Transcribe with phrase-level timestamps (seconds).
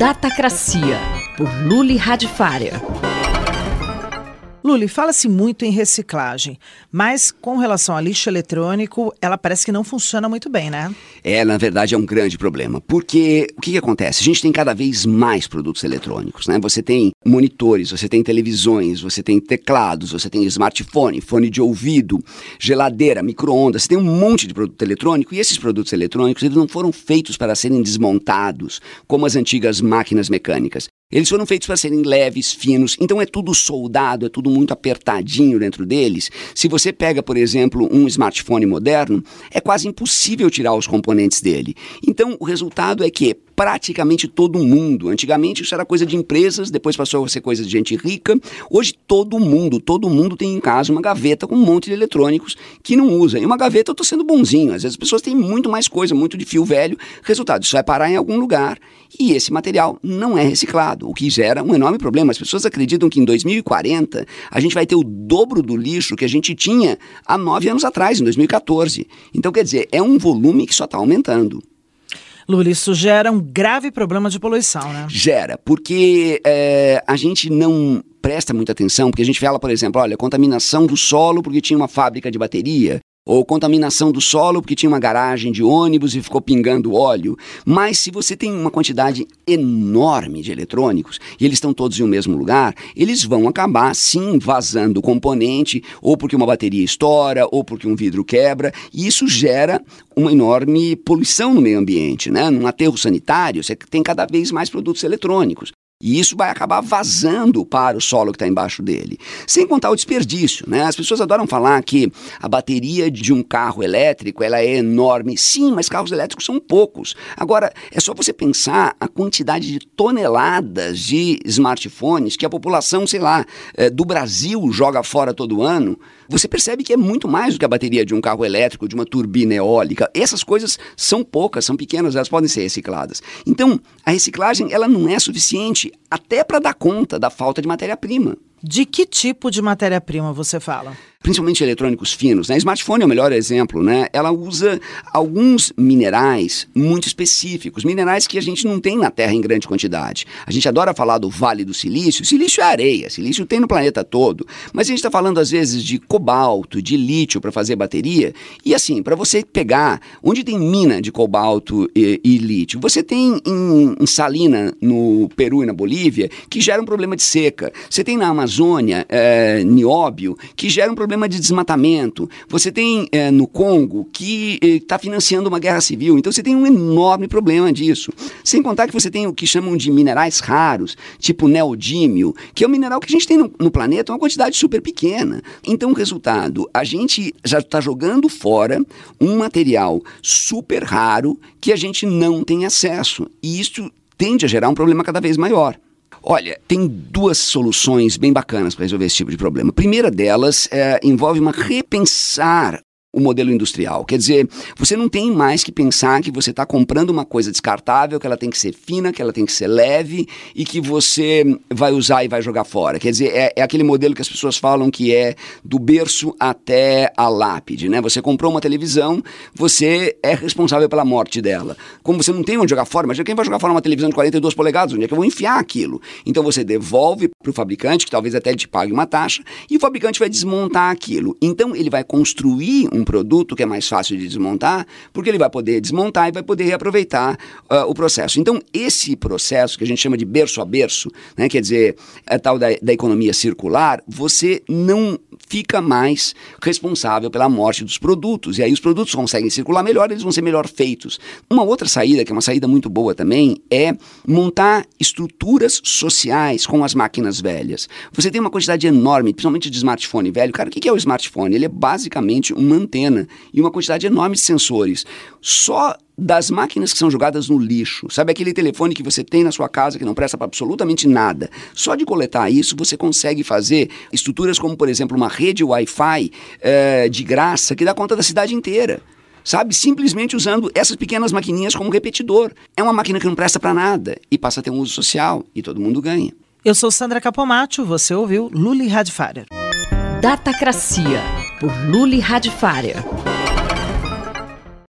[0.00, 0.98] Datacracia,
[1.36, 3.09] por Luli Radifária.
[4.62, 6.58] Luli, fala-se muito em reciclagem,
[6.92, 10.94] mas com relação a lixo eletrônico, ela parece que não funciona muito bem, né?
[11.24, 12.80] É, na verdade, é um grande problema.
[12.80, 14.20] Porque o que, que acontece?
[14.20, 16.58] A gente tem cada vez mais produtos eletrônicos, né?
[16.60, 22.22] Você tem monitores, você tem televisões, você tem teclados, você tem smartphone, fone de ouvido,
[22.58, 26.68] geladeira, micro-ondas, você tem um monte de produto eletrônico e esses produtos eletrônicos eles não
[26.68, 30.88] foram feitos para serem desmontados como as antigas máquinas mecânicas.
[31.10, 35.58] Eles foram feitos para serem leves, finos, então é tudo soldado, é tudo muito apertadinho
[35.58, 36.30] dentro deles.
[36.54, 41.74] Se você pega, por exemplo, um smartphone moderno, é quase impossível tirar os componentes dele.
[42.06, 45.10] Então o resultado é que praticamente todo mundo.
[45.10, 48.34] Antigamente isso era coisa de empresas, depois passou a ser coisa de gente rica.
[48.70, 52.56] Hoje todo mundo, todo mundo tem em casa uma gaveta com um monte de eletrônicos
[52.82, 53.38] que não usa.
[53.38, 54.68] E uma gaveta eu estou sendo bonzinho.
[54.68, 56.96] Às vezes as pessoas têm muito mais coisa, muito de fio velho.
[57.22, 58.78] Resultado, isso vai parar em algum lugar
[59.18, 62.32] e esse material não é reciclado, o que gera um enorme problema.
[62.32, 66.24] As pessoas acreditam que em 2040 a gente vai ter o dobro do lixo que
[66.24, 69.06] a gente tinha há nove anos atrás, em 2014.
[69.34, 71.62] Então, quer dizer, é um volume que só está aumentando.
[72.48, 75.06] Lula, isso gera um grave problema de poluição, né?
[75.08, 80.00] Gera, porque é, a gente não presta muita atenção, porque a gente fala, por exemplo,
[80.00, 84.74] olha, contaminação do solo porque tinha uma fábrica de bateria, ou contaminação do solo porque
[84.74, 87.36] tinha uma garagem de ônibus e ficou pingando óleo.
[87.64, 92.08] Mas se você tem uma quantidade enorme de eletrônicos e eles estão todos em um
[92.08, 97.86] mesmo lugar, eles vão acabar sim vazando componente, ou porque uma bateria estoura, ou porque
[97.86, 99.82] um vidro quebra, e isso gera
[100.16, 102.50] uma enorme poluição no meio ambiente, né?
[102.50, 105.72] Num aterro sanitário, você tem cada vez mais produtos eletrônicos.
[106.02, 109.18] E isso vai acabar vazando para o solo que está embaixo dele.
[109.46, 110.84] Sem contar o desperdício, né?
[110.84, 115.36] As pessoas adoram falar que a bateria de um carro elétrico ela é enorme.
[115.36, 117.14] Sim, mas carros elétricos são poucos.
[117.36, 123.20] Agora, é só você pensar a quantidade de toneladas de smartphones que a população, sei
[123.20, 123.44] lá,
[123.76, 125.98] eh, do Brasil joga fora todo ano.
[126.30, 128.94] Você percebe que é muito mais do que a bateria de um carro elétrico, de
[128.94, 130.08] uma turbina eólica.
[130.14, 133.20] Essas coisas são poucas, são pequenas, elas podem ser recicladas.
[133.44, 138.36] Então, a reciclagem ela não é suficiente até para dar conta da falta de matéria-prima.
[138.62, 140.96] De que tipo de matéria-prima você fala?
[141.22, 142.48] Principalmente eletrônicos finos.
[142.48, 142.56] Né?
[142.56, 144.08] Smartphone é o melhor exemplo, né?
[144.10, 144.80] Ela usa
[145.12, 150.26] alguns minerais muito específicos, minerais que a gente não tem na Terra em grande quantidade.
[150.46, 152.24] A gente adora falar do Vale do Silício.
[152.24, 154.46] Silício é areia, silício tem no planeta todo.
[154.72, 158.32] Mas a gente está falando às vezes de cobalto, de lítio para fazer bateria.
[158.64, 163.38] E assim, para você pegar onde tem mina de cobalto e, e lítio, você tem
[163.44, 167.70] em, em, Salina, no Peru e na Bolívia, que gera um problema de seca.
[167.90, 172.30] Você tem na Amazônia, é, nióbio, que gera um problema problema de desmatamento.
[172.48, 176.16] Você tem é, no Congo que está eh, financiando uma guerra civil.
[176.16, 178.12] Então você tem um enorme problema disso.
[178.44, 182.68] Sem contar que você tem o que chamam de minerais raros, tipo neodímio, que é
[182.68, 185.42] um mineral que a gente tem no, no planeta uma quantidade super pequena.
[185.66, 188.80] Então, o resultado, a gente já está jogando fora
[189.20, 193.26] um material super raro que a gente não tem acesso.
[193.42, 195.76] E isso tende a gerar um problema cada vez maior.
[196.22, 199.70] Olha, tem duas soluções bem bacanas para resolver esse tipo de problema.
[199.70, 202.80] A primeira delas é, envolve uma repensar
[203.12, 204.04] o modelo industrial.
[204.04, 208.20] Quer dizer, você não tem mais que pensar que você está comprando uma coisa descartável,
[208.20, 211.44] que ela tem que ser fina, que ela tem que ser leve e que você
[211.72, 212.98] vai usar e vai jogar fora.
[212.98, 215.34] Quer dizer, é, é aquele modelo que as pessoas falam que é
[215.64, 218.00] do berço até a lápide, né?
[218.00, 219.22] Você comprou uma televisão,
[219.54, 221.76] você é responsável pela morte dela.
[222.02, 224.14] Como você não tem onde jogar fora, mas quem vai jogar fora uma televisão de
[224.14, 224.94] 42 polegadas?
[224.94, 226.00] Onde é que eu vou enfiar aquilo?
[226.24, 229.76] Então você devolve para o fabricante, que talvez até ele te pague uma taxa, e
[229.76, 231.36] o fabricante vai desmontar aquilo.
[231.42, 235.38] Então ele vai construir um um produto que é mais fácil de desmontar, porque ele
[235.38, 237.38] vai poder desmontar e vai poder reaproveitar
[237.70, 238.40] uh, o processo.
[238.40, 241.96] Então, esse processo que a gente chama de berço a berço, né, quer dizer,
[242.26, 248.58] a tal da, da economia circular, você não fica mais responsável pela morte dos produtos.
[248.58, 251.18] E aí os produtos conseguem circular melhor, eles vão ser melhor feitos.
[251.48, 253.94] Uma outra saída, que é uma saída muito boa também, é
[254.26, 257.88] montar estruturas sociais com as máquinas velhas.
[258.12, 260.52] Você tem uma quantidade enorme, principalmente de smartphone velho.
[260.52, 261.54] Cara, o que é o smartphone?
[261.54, 265.04] Ele é basicamente uma antena e uma quantidade enorme de sensores.
[265.40, 268.06] Só das máquinas que são jogadas no lixo.
[268.10, 271.50] Sabe aquele telefone que você tem na sua casa que não presta para absolutamente nada?
[271.74, 276.30] Só de coletar isso você consegue fazer estruturas como, por exemplo, uma rede Wi-Fi
[276.60, 279.00] é, de graça que dá conta da cidade inteira
[279.42, 279.74] sabe?
[279.74, 282.52] Simplesmente usando essas pequenas maquininhas como repetidor.
[282.76, 285.42] É uma máquina que não presta para nada e passa a ter um uso social
[285.54, 286.32] e todo mundo ganha.
[286.62, 289.46] Eu sou Sandra Capomatto, você ouviu Luli Radfarer.
[290.20, 291.22] Datacracia,
[291.58, 292.96] por Luli Radfarer.